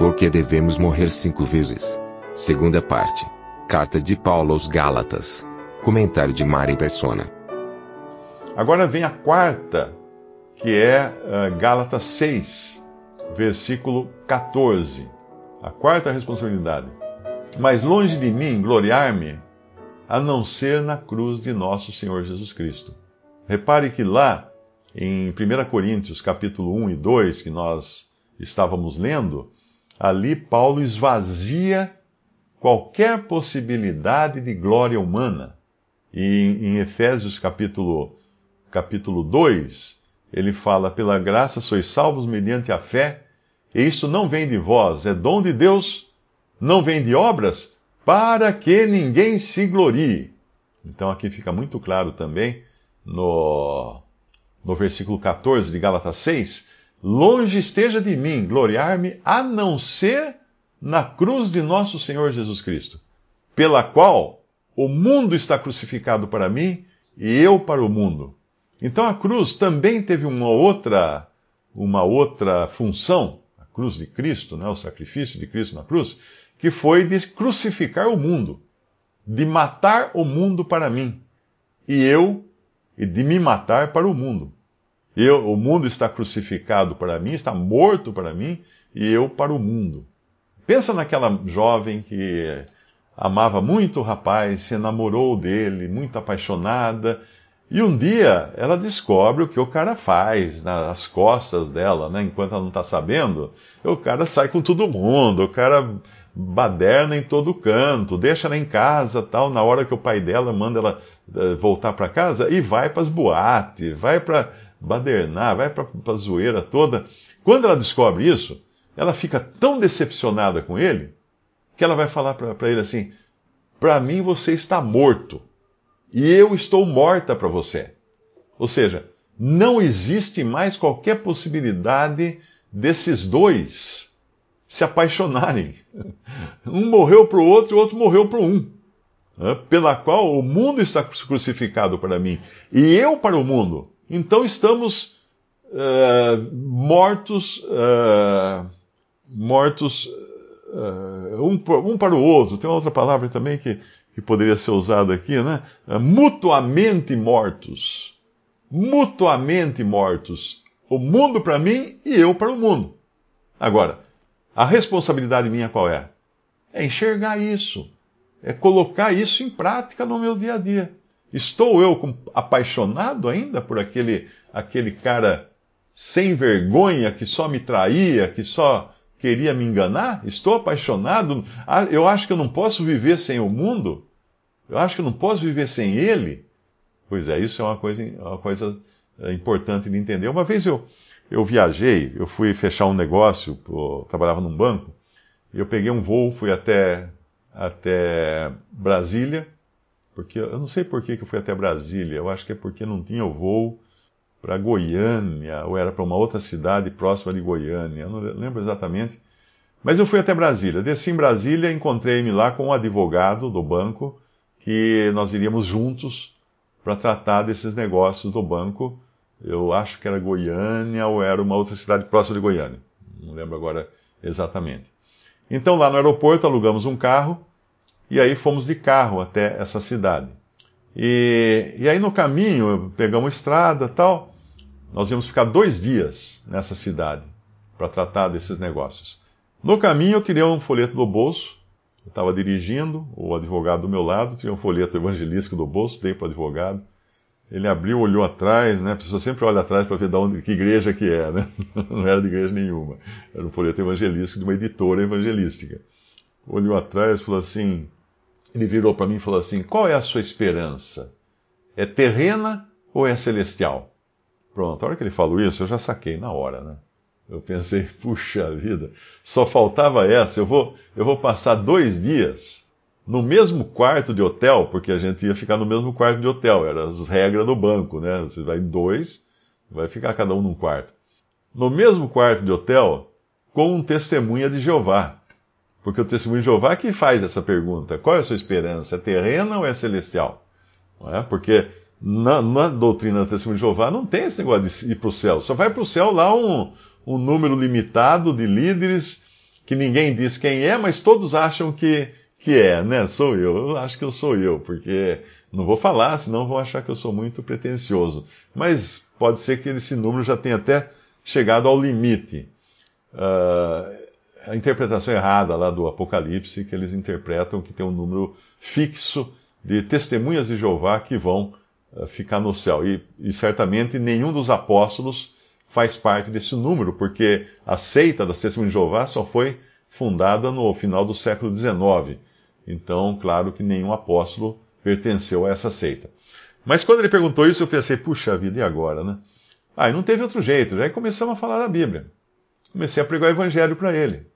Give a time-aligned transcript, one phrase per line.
[0.00, 2.00] Por que devemos morrer cinco vezes?
[2.34, 3.22] Segunda parte.
[3.68, 5.46] Carta de Paulo aos Gálatas.
[5.84, 7.30] Comentário de Mari Persona.
[8.56, 9.94] Agora vem a quarta,
[10.56, 12.82] que é uh, Gálatas 6,
[13.36, 15.06] versículo 14.
[15.62, 16.88] A quarta responsabilidade.
[17.58, 19.38] Mas longe de mim gloriar-me,
[20.08, 22.94] a não ser na cruz de nosso Senhor Jesus Cristo.
[23.46, 24.50] Repare que lá,
[24.96, 28.08] em 1 Coríntios capítulo 1 e 2, que nós
[28.38, 29.52] estávamos lendo,
[30.00, 31.94] ali Paulo esvazia
[32.58, 35.58] qualquer possibilidade de glória humana.
[36.12, 38.16] E em Efésios capítulo,
[38.70, 40.02] capítulo 2,
[40.32, 43.24] ele fala, pela graça sois salvos mediante a fé,
[43.74, 46.10] e isso não vem de vós, é dom de Deus,
[46.58, 50.32] não vem de obras, para que ninguém se glorie.
[50.84, 52.62] Então aqui fica muito claro também
[53.04, 54.00] no,
[54.64, 56.69] no versículo 14 de Gálatas 6:
[57.02, 60.36] Longe esteja de mim gloriar-me, a não ser
[60.80, 63.00] na cruz de nosso Senhor Jesus Cristo,
[63.54, 64.42] pela qual
[64.76, 66.84] o mundo está crucificado para mim
[67.16, 68.36] e eu para o mundo.
[68.82, 71.28] Então a cruz também teve uma outra,
[71.74, 73.40] uma outra função
[73.80, 76.18] cruz de Cristo, né, o sacrifício de Cristo na cruz,
[76.58, 78.62] que foi de crucificar o mundo,
[79.26, 81.22] de matar o mundo para mim,
[81.88, 82.44] e eu,
[82.98, 84.52] e de me matar para o mundo.
[85.22, 88.58] Eu, o mundo está crucificado para mim, está morto para mim,
[88.94, 90.06] e eu para o mundo.
[90.66, 92.64] Pensa naquela jovem que
[93.16, 97.20] amava muito o rapaz, se enamorou dele, muito apaixonada,
[97.70, 102.22] e um dia ela descobre o que o cara faz nas costas dela, né?
[102.22, 103.52] Enquanto ela não está sabendo,
[103.84, 105.96] o cara sai com todo mundo, o cara
[106.34, 110.52] baderna em todo canto, deixa ela em casa, tal, na hora que o pai dela
[110.52, 114.48] manda ela uh, voltar para casa e vai para as boates, vai para
[114.80, 117.06] badernar, vai para a zoeira toda.
[117.44, 118.62] Quando ela descobre isso,
[118.96, 121.14] ela fica tão decepcionada com ele
[121.76, 123.12] que ela vai falar para ele assim:
[123.78, 125.40] "Para mim você está morto"
[126.12, 127.94] e eu estou morta para você.
[128.58, 129.08] Ou seja,
[129.38, 132.40] não existe mais qualquer possibilidade
[132.70, 134.10] desses dois
[134.68, 135.74] se apaixonarem.
[136.66, 138.66] Um morreu para o outro e o outro morreu para um.
[139.68, 142.38] Pela qual o mundo está crucificado para mim
[142.70, 143.90] e eu para o mundo.
[144.10, 145.16] Então estamos
[145.66, 148.68] uh, mortos, uh,
[149.28, 150.06] mortos
[150.74, 152.58] uh, um, um, para o outro.
[152.58, 153.78] Tem outra palavra também que
[154.14, 155.62] que poderia ser usado aqui, né?
[155.86, 158.18] É, mutuamente mortos.
[158.70, 160.62] Mutuamente mortos.
[160.88, 162.96] O mundo para mim e eu para o mundo.
[163.58, 164.00] Agora,
[164.54, 166.08] a responsabilidade minha qual é?
[166.72, 167.90] É enxergar isso.
[168.42, 170.92] É colocar isso em prática no meu dia a dia.
[171.32, 175.50] Estou eu apaixonado ainda por aquele, aquele cara
[175.92, 180.26] sem vergonha que só me traía, que só queria me enganar?
[180.26, 181.44] Estou apaixonado?
[181.66, 184.06] Ah, eu acho que eu não posso viver sem o mundo?
[184.68, 186.46] Eu acho que eu não posso viver sem ele?
[187.08, 188.80] Pois é, isso é uma coisa, uma coisa
[189.20, 190.28] é, importante de entender.
[190.28, 190.86] Uma vez eu,
[191.30, 194.94] eu viajei, eu fui fechar um negócio, eu trabalhava num banco,
[195.52, 197.08] eu peguei um voo, fui até,
[197.52, 199.46] até Brasília,
[200.20, 202.84] porque eu não sei por que, eu fui até Brasília, eu acho que é porque
[202.84, 203.80] não tinha o voo
[204.42, 209.18] para Goiânia, ou era para uma outra cidade próxima de Goiânia, eu não lembro exatamente.
[209.82, 210.82] Mas eu fui até Brasília.
[210.82, 214.20] Desci em Brasília, encontrei-me lá com um advogado do banco
[214.58, 216.36] que nós iríamos juntos
[216.84, 218.98] para tratar desses negócios do banco.
[219.42, 222.78] Eu acho que era Goiânia ou era uma outra cidade próxima de Goiânia.
[223.22, 223.88] Não lembro agora
[224.22, 224.84] exatamente.
[225.50, 227.46] Então, lá no aeroporto, alugamos um carro
[228.10, 230.28] e aí fomos de carro até essa cidade.
[230.96, 234.34] E, e aí no caminho, pegamos estrada tal.
[234.92, 237.22] Nós íamos ficar dois dias nessa cidade
[237.78, 239.20] para tratar desses negócios.
[239.62, 241.60] No caminho, eu tirei um folheto do bolso
[242.04, 246.14] eu estava dirigindo, o advogado do meu lado tinha um folheto evangelístico do bolso, dei
[246.14, 246.82] para o advogado.
[247.50, 248.92] Ele abriu, olhou atrás, né?
[248.92, 251.48] A pessoa sempre olha atrás para ver de onde, que igreja que é, né?
[251.90, 252.96] Não era de igreja nenhuma.
[253.34, 255.80] Era um folheto evangelístico de uma editora evangelística.
[256.46, 257.88] Olhou atrás e falou assim:
[258.54, 261.14] ele virou para mim e falou assim: qual é a sua esperança?
[261.76, 263.94] É terrena ou é celestial?
[264.54, 266.76] Pronto, a hora que ele falou isso, eu já saquei na hora, né?
[267.28, 268.90] Eu pensei, puxa vida,
[269.22, 270.40] só faltava essa.
[270.40, 272.66] Eu vou, eu vou passar dois dias
[273.06, 276.66] no mesmo quarto de hotel, porque a gente ia ficar no mesmo quarto de hotel,
[276.66, 278.22] eram as regras do banco, né?
[278.22, 279.26] Você vai em dois,
[279.70, 280.92] vai ficar cada um num quarto.
[281.54, 283.10] No mesmo quarto de hotel,
[283.52, 285.19] com um testemunha de Jeová.
[285.82, 288.96] Porque o testemunho de Jeová é que faz essa pergunta: qual é a sua esperança?
[288.96, 290.44] É terrena ou é celestial?
[291.00, 291.22] Não é?
[291.22, 291.66] Porque
[292.00, 295.12] na, na doutrina do testemunho de Jeová não tem esse negócio de ir para o
[295.12, 295.40] céu.
[295.40, 296.72] Só vai para o céu lá um,
[297.06, 299.24] um número limitado de líderes
[299.64, 303.06] que ninguém diz quem é, mas todos acham que, que é, né?
[303.06, 303.56] Sou eu.
[303.68, 305.20] Eu acho que eu sou eu, porque
[305.52, 308.26] não vou falar, senão vão achar que eu sou muito pretensioso.
[308.54, 310.90] Mas pode ser que esse número já tenha até
[311.24, 312.48] chegado ao limite.
[313.14, 314.09] Uh,
[314.46, 319.32] a interpretação errada lá do Apocalipse, que eles interpretam que tem um número fixo
[319.64, 321.54] de testemunhas de Jeová que vão
[321.92, 322.86] uh, ficar no céu.
[322.86, 325.34] E, e certamente nenhum dos apóstolos
[325.68, 329.58] faz parte desse número, porque a seita das testemunhas de Jeová só foi
[329.88, 332.18] fundada no final do século XIX.
[332.66, 336.10] Então, claro que nenhum apóstolo pertenceu a essa seita.
[336.64, 339.18] Mas quando ele perguntou isso, eu pensei, puxa vida, e agora, né?
[339.76, 340.76] Ah, e não teve outro jeito.
[340.76, 342.10] Já começamos a falar da Bíblia.
[342.72, 344.29] Comecei a pregar o evangelho para ele.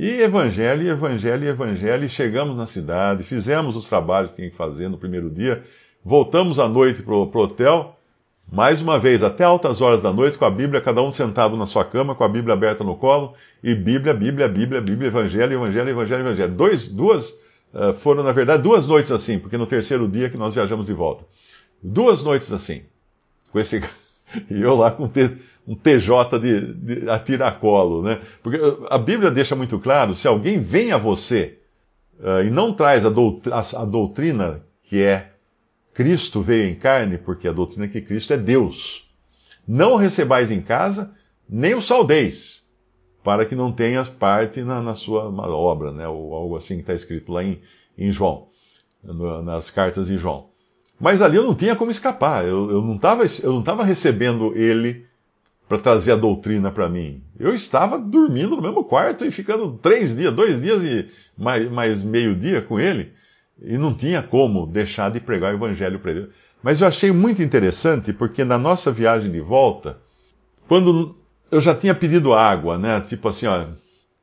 [0.00, 4.88] E evangelho, evangelho, evangelho, e chegamos na cidade, fizemos os trabalhos que tinha que fazer
[4.88, 5.64] no primeiro dia,
[6.04, 7.98] voltamos à noite para o hotel,
[8.48, 11.66] mais uma vez, até altas horas da noite, com a Bíblia, cada um sentado na
[11.66, 15.90] sua cama, com a Bíblia aberta no colo, e Bíblia, Bíblia, Bíblia, Bíblia, Evangelho, Evangelho,
[15.90, 16.54] Evangelho, Evangelho.
[16.54, 17.30] Dois, duas,
[17.74, 20.92] uh, foram, na verdade, duas noites assim, porque no terceiro dia que nós viajamos de
[20.92, 21.24] volta.
[21.82, 22.84] Duas noites assim,
[23.50, 23.82] com esse.
[24.50, 25.10] E eu lá com
[25.66, 28.20] um TJ de, de a tiracolo, né?
[28.42, 28.58] Porque
[28.90, 31.58] a Bíblia deixa muito claro: se alguém vem a você
[32.20, 35.32] uh, e não traz a, doutrina, a, a doutrina que é
[35.92, 39.08] Cristo veio em carne, porque a doutrina é que Cristo é Deus.
[39.66, 41.14] Não recebais em casa,
[41.48, 42.64] nem o saudeis,
[43.22, 46.08] para que não tenhas parte na, na sua obra, né?
[46.08, 47.60] ou algo assim que está escrito lá em,
[47.98, 48.48] em João,
[49.02, 50.48] nas cartas de João.
[51.00, 52.96] Mas ali eu não tinha como escapar, eu, eu não
[53.60, 55.06] estava recebendo ele
[55.68, 57.22] para trazer a doutrina para mim.
[57.38, 62.02] Eu estava dormindo no mesmo quarto e ficando três dias, dois dias e mais, mais
[62.02, 63.12] meio dia com ele.
[63.60, 66.30] E não tinha como deixar de pregar o evangelho para ele.
[66.62, 69.98] Mas eu achei muito interessante porque na nossa viagem de volta,
[70.66, 71.16] quando
[71.50, 73.00] eu já tinha pedido água, né?
[73.02, 73.68] Tipo assim, olha,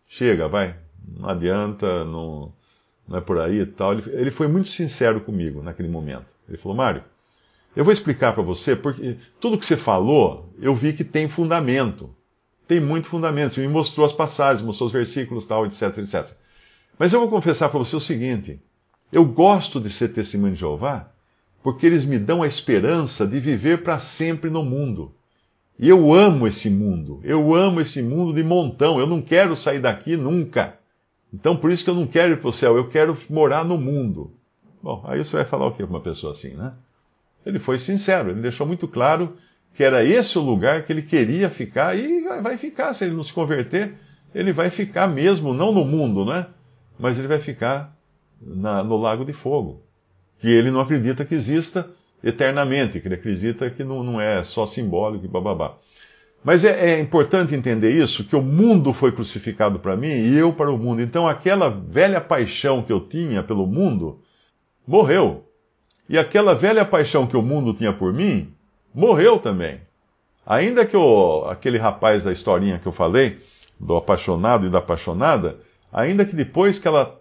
[0.07, 0.75] chega, vai,
[1.07, 2.51] não adianta, não,
[3.07, 3.94] não é por aí e tal.
[3.94, 6.34] Ele, ele foi muito sincero comigo naquele momento.
[6.48, 7.04] Ele falou, Mário,
[7.75, 12.10] eu vou explicar para você, porque tudo que você falou, eu vi que tem fundamento.
[12.68, 13.54] Tem muito fundamento.
[13.54, 16.31] Você me mostrou as passagens, mostrou os versículos, tal, etc, etc.
[16.98, 18.60] Mas eu vou confessar para você o seguinte:
[19.12, 21.12] eu gosto de ser testemunho de Jeová
[21.66, 25.12] porque eles me dão a esperança de viver para sempre no mundo.
[25.80, 27.19] E eu amo esse mundo.
[27.24, 29.00] Eu amo esse mundo de montão.
[29.00, 30.78] Eu não quero sair daqui nunca.
[31.36, 32.78] Então por isso que eu não quero ir para o céu.
[32.78, 34.32] Eu quero morar no mundo.
[34.82, 36.74] Bom, aí você vai falar o que para uma pessoa assim, né?
[37.46, 38.30] Ele foi sincero.
[38.30, 39.36] Ele deixou muito claro
[39.74, 42.94] que era esse o lugar que ele queria ficar e vai ficar.
[42.94, 43.96] Se ele não se converter,
[44.34, 46.48] ele vai ficar mesmo, não no mundo, né?
[46.98, 47.94] Mas ele vai ficar
[48.42, 49.84] na, no lago de fogo.
[50.40, 51.90] Que ele não acredita que exista
[52.24, 55.76] eternamente, que ele acredita que não, não é só simbólico e bababá.
[56.45, 60.53] Mas é, é, importante entender isso, que o mundo foi crucificado para mim e eu
[60.53, 61.01] para o mundo.
[61.01, 64.20] Então aquela velha paixão que eu tinha pelo mundo
[64.88, 65.43] morreu.
[66.08, 68.53] E aquela velha paixão que o mundo tinha por mim
[68.93, 69.81] morreu também.
[70.46, 73.39] Ainda que o, aquele rapaz da historinha que eu falei,
[73.79, 75.58] do apaixonado e da apaixonada,
[75.91, 77.20] ainda que depois que ela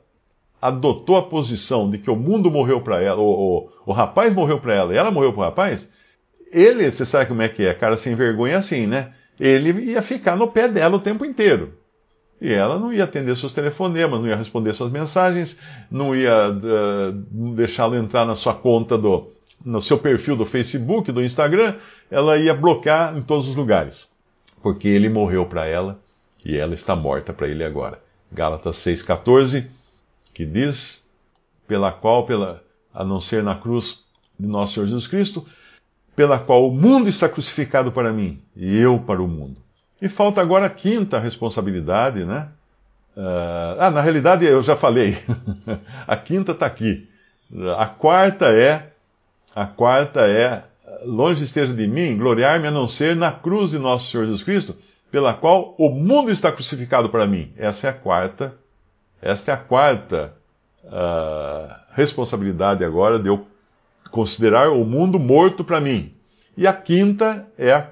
[0.60, 4.60] adotou a posição de que o mundo morreu para ela, o, o, o, rapaz morreu
[4.60, 5.90] para ela e ela morreu para o rapaz,
[6.54, 9.12] ele, você sabe como é que é, cara sem vergonha assim, né?
[9.38, 11.75] Ele ia ficar no pé dela o tempo inteiro.
[12.40, 15.58] E ela não ia atender seus telefonemas, não ia responder suas mensagens,
[15.90, 17.12] não ia uh,
[17.54, 19.32] deixá-lo entrar na sua conta do,
[19.64, 21.75] no seu perfil do Facebook, do Instagram,
[22.11, 24.08] ela ia bloquear em todos os lugares.
[24.62, 25.99] Porque ele morreu para ela
[26.44, 27.99] e ela está morta para ele agora.
[28.30, 29.66] Gálatas 6,14
[30.34, 31.06] que diz,
[31.66, 34.02] pela qual, pela, a não ser na cruz
[34.38, 35.46] de nosso Senhor Jesus Cristo,
[36.14, 39.56] pela qual o mundo está crucificado para mim e eu para o mundo.
[40.00, 42.49] E falta agora a quinta responsabilidade, né?
[43.16, 45.16] Uh, ah, na realidade eu já falei.
[46.06, 47.09] a quinta está aqui.
[47.78, 48.90] A quarta é,
[49.54, 50.64] a quarta é,
[51.04, 54.76] longe esteja de mim, gloriar-me a não ser na cruz de nosso Senhor Jesus Cristo,
[55.11, 57.52] pela qual o mundo está crucificado para mim.
[57.56, 58.54] Essa é a quarta
[59.25, 60.35] esta é a quarta
[60.85, 63.47] uh, responsabilidade agora de eu
[64.14, 66.12] considerar o mundo morto para mim.
[66.56, 67.88] E a quinta é a,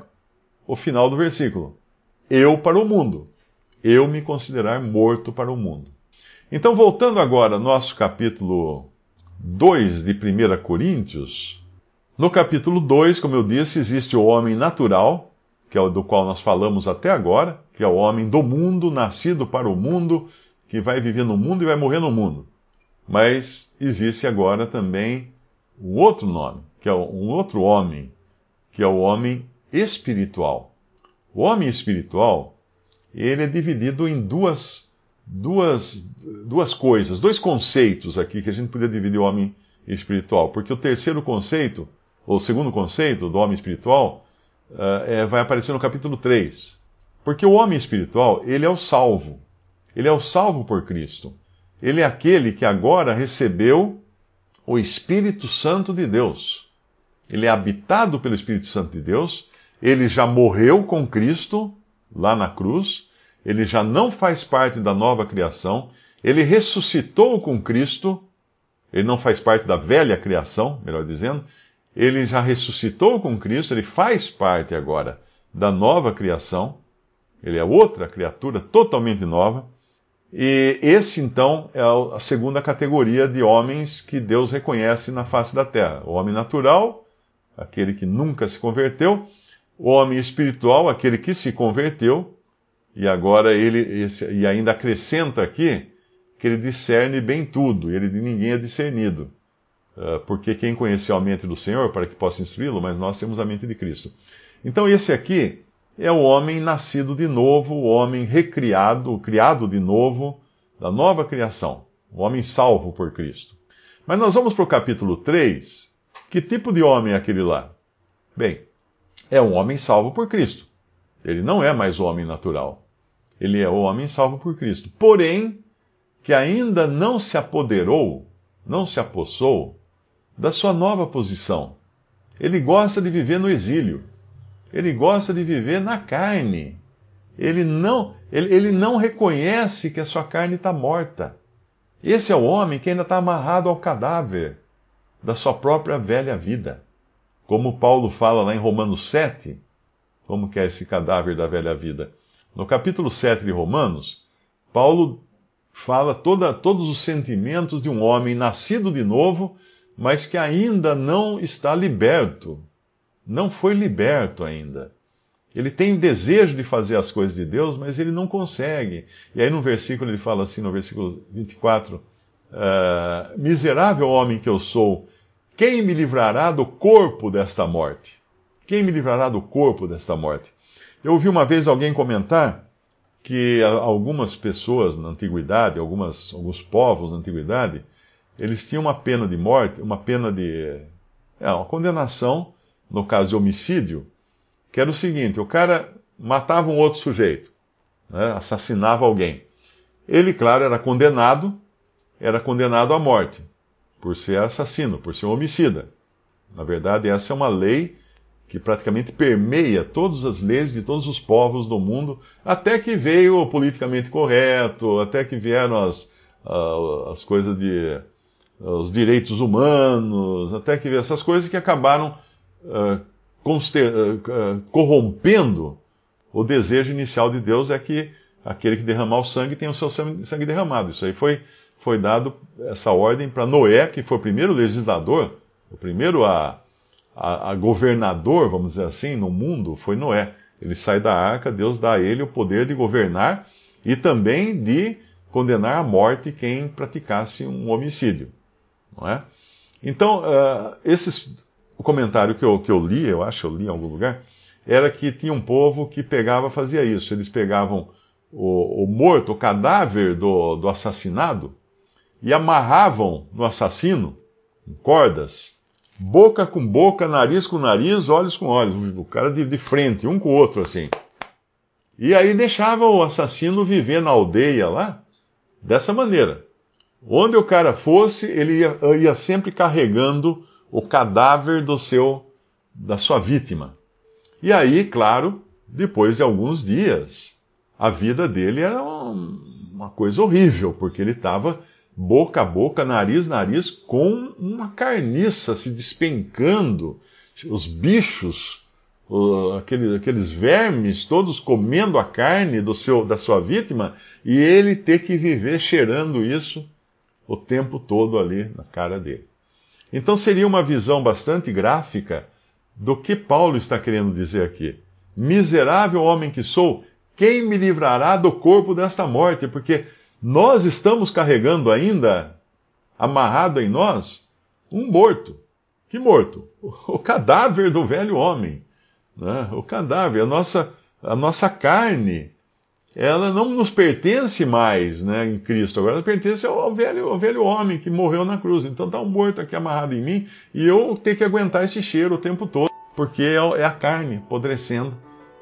[0.64, 1.76] o final do versículo.
[2.31, 3.26] Eu para o mundo.
[3.83, 5.91] Eu me considerar morto para o mundo.
[6.50, 8.87] Então, voltando agora ao nosso capítulo
[9.41, 11.61] 2 de 1 Coríntios,
[12.17, 15.33] no capítulo 2, como eu disse, existe o homem natural,
[15.69, 18.93] que é o do qual nós falamos até agora, que é o homem do mundo,
[18.93, 20.29] nascido para o mundo,
[20.69, 22.47] que vai viver no mundo e vai morrer no mundo.
[23.09, 25.33] Mas existe agora também
[25.81, 28.12] um outro nome, que é um outro homem,
[28.71, 30.75] que é o homem espiritual.
[31.35, 32.57] O homem espiritual,
[33.14, 34.88] ele é dividido em duas,
[35.26, 36.05] duas,
[36.47, 39.55] duas coisas, dois conceitos aqui que a gente podia dividir o homem
[39.87, 41.88] espiritual, porque o terceiro conceito,
[42.26, 44.26] ou o segundo conceito do homem espiritual,
[45.07, 46.79] é, vai aparecer no capítulo 3.
[47.25, 49.38] Porque o homem espiritual, ele é o salvo.
[49.95, 51.33] Ele é o salvo por Cristo.
[51.81, 54.01] Ele é aquele que agora recebeu
[54.66, 56.69] o Espírito Santo de Deus.
[57.28, 59.49] Ele é habitado pelo Espírito Santo de Deus,
[59.81, 61.75] ele já morreu com Cristo
[62.14, 63.09] lá na cruz,
[63.45, 65.90] ele já não faz parte da nova criação,
[66.23, 68.23] ele ressuscitou com Cristo,
[68.92, 71.45] ele não faz parte da velha criação, melhor dizendo,
[71.97, 75.21] ele já ressuscitou com Cristo, ele faz parte agora
[75.52, 76.78] da nova criação,
[77.42, 79.66] ele é outra criatura totalmente nova.
[80.33, 85.65] E esse, então, é a segunda categoria de homens que Deus reconhece na face da
[85.65, 87.07] terra: o homem natural,
[87.57, 89.29] aquele que nunca se converteu,
[89.79, 92.35] o homem espiritual, aquele que se converteu,
[92.97, 95.87] e agora ele, e ainda acrescenta aqui
[96.39, 99.31] que ele discerne bem tudo, ele de ninguém é discernido.
[99.95, 103.39] Uh, porque quem conheceu a mente do Senhor para que possa instruí-lo, mas nós temos
[103.39, 104.11] a mente de Cristo.
[104.65, 105.62] Então, esse aqui
[105.99, 110.40] é o homem nascido de novo, o homem recriado, criado de novo,
[110.80, 113.56] da nova criação, o homem salvo por Cristo.
[114.06, 115.90] Mas nós vamos para o capítulo 3.
[116.28, 117.72] Que tipo de homem é aquele lá?
[118.37, 118.62] Bem,
[119.30, 120.66] é um homem salvo por Cristo.
[121.25, 122.87] Ele não é mais o homem natural.
[123.40, 124.90] Ele é o homem salvo por Cristo.
[124.99, 125.62] Porém,
[126.22, 128.26] que ainda não se apoderou,
[128.66, 129.78] não se apossou
[130.37, 131.76] da sua nova posição.
[132.40, 134.04] Ele gosta de viver no exílio.
[134.73, 136.79] Ele gosta de viver na carne.
[137.38, 141.37] Ele não, ele, ele não reconhece que a sua carne está morta.
[142.02, 144.59] Esse é o homem que ainda está amarrado ao cadáver
[145.23, 146.83] da sua própria velha vida.
[147.47, 149.61] Como Paulo fala lá em Romanos 7,
[150.26, 152.12] como que é esse cadáver da velha vida?
[152.55, 154.25] No capítulo 7 de Romanos,
[154.73, 155.23] Paulo
[155.73, 159.57] fala toda, todos os sentimentos de um homem nascido de novo,
[159.97, 162.62] mas que ainda não está liberto
[163.26, 164.93] não foi liberto ainda.
[165.55, 169.05] Ele tem desejo de fazer as coisas de Deus, mas ele não consegue.
[169.35, 172.00] E aí no versículo ele fala assim, no versículo 24: uh,
[172.55, 175.09] ah, Miserável homem que eu sou,
[175.57, 178.21] quem me livrará do corpo desta morte?
[178.67, 180.52] Quem me livrará do corpo desta morte?
[181.05, 182.67] Eu ouvi uma vez alguém comentar
[183.23, 187.85] que algumas pessoas na antiguidade, algumas, alguns povos na antiguidade,
[188.38, 190.81] eles tinham uma pena de morte, uma pena de.
[191.38, 192.55] É, uma condenação
[192.92, 194.06] no caso de homicídio,
[194.70, 197.50] que era o seguinte: o cara matava um outro sujeito,
[198.08, 199.42] né, assassinava alguém.
[200.06, 201.58] Ele, claro, era condenado,
[202.20, 203.42] era condenado à morte,
[204.00, 205.88] por ser assassino, por ser um homicida.
[206.54, 207.96] Na verdade, essa é uma lei
[208.46, 213.38] que praticamente permeia todas as leis de todos os povos do mundo, até que veio
[213.38, 216.12] o politicamente correto, até que vieram as,
[217.11, 217.99] as coisas de.
[218.61, 222.14] os direitos humanos, até que veio essas coisas que acabaram
[222.64, 225.78] uh, corrompendo
[226.33, 228.11] o desejo inicial de Deus é que
[228.45, 230.90] aquele que derramar o sangue tem o seu sangue derramado.
[230.90, 231.40] Isso aí foi,
[231.78, 232.35] foi dado
[232.66, 235.37] essa ordem para Noé, que foi o primeiro legislador,
[235.71, 236.61] o primeiro a,
[237.14, 240.35] a, a, governador, vamos dizer assim, no mundo, foi Noé.
[240.61, 243.49] Ele sai da arca, Deus dá a ele o poder de governar
[243.85, 244.97] e também de
[245.31, 248.28] condenar à morte quem praticasse um homicídio.
[248.97, 249.23] Não é?
[249.83, 251.35] Então, uh, esses
[251.83, 254.23] o comentário que eu, que eu li, eu acho eu li em algum lugar,
[254.65, 257.12] era que tinha um povo que pegava, fazia isso.
[257.12, 257.89] Eles pegavam
[258.31, 261.57] o, o morto, o cadáver do, do assassinado,
[262.23, 264.17] e amarravam no assassino,
[264.67, 265.57] em cordas,
[265.99, 270.21] boca com boca, nariz com nariz, olhos com olhos, o cara de, de frente, um
[270.21, 270.89] com o outro assim.
[271.99, 275.03] E aí deixava o assassino viver na aldeia lá,
[275.61, 276.47] dessa maneira.
[277.05, 282.25] Onde o cara fosse, ele ia, ia sempre carregando o cadáver do seu
[282.75, 283.76] da sua vítima.
[284.43, 287.37] E aí, claro, depois de alguns dias,
[287.79, 291.61] a vida dele era uma coisa horrível, porque ele estava
[291.95, 296.99] boca a boca, nariz a nariz, com uma carniça se despencando,
[297.47, 298.64] os bichos,
[299.59, 305.00] aqueles, aqueles vermes todos comendo a carne do seu, da sua vítima e ele ter
[305.00, 306.67] que viver cheirando isso
[307.29, 309.32] o tempo todo ali na cara dele.
[309.92, 312.26] Então seria uma visão bastante gráfica
[312.75, 314.80] do que Paulo está querendo dizer aqui.
[315.14, 316.84] Miserável homem que sou,
[317.14, 319.46] quem me livrará do corpo desta morte?
[319.46, 319.84] Porque
[320.22, 322.37] nós estamos carregando ainda,
[322.99, 324.28] amarrado em nós,
[324.70, 325.38] um morto.
[325.88, 326.49] Que morto?
[326.62, 328.64] O cadáver do velho homem.
[329.16, 329.49] Né?
[329.52, 330.72] O cadáver, a nossa,
[331.02, 332.32] a nossa carne,
[332.94, 335.80] ela não nos pertence mais né, em Cristo.
[335.80, 338.64] Agora ela pertence ao velho, ao velho homem que morreu na cruz.
[338.64, 342.14] Então está um morto aqui amarrado em mim e eu tenho que aguentar esse cheiro
[342.14, 344.96] o tempo todo, porque é, é a carne apodrecendo.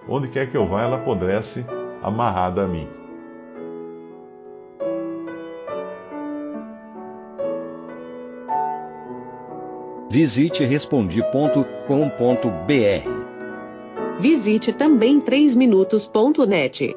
[0.08, 1.64] Onde quer que eu vá, ela apodrece
[2.02, 2.88] amarrada a mim.
[10.10, 11.60] Visite respondi.com.br.
[14.18, 16.96] Visite também 3minutos.net.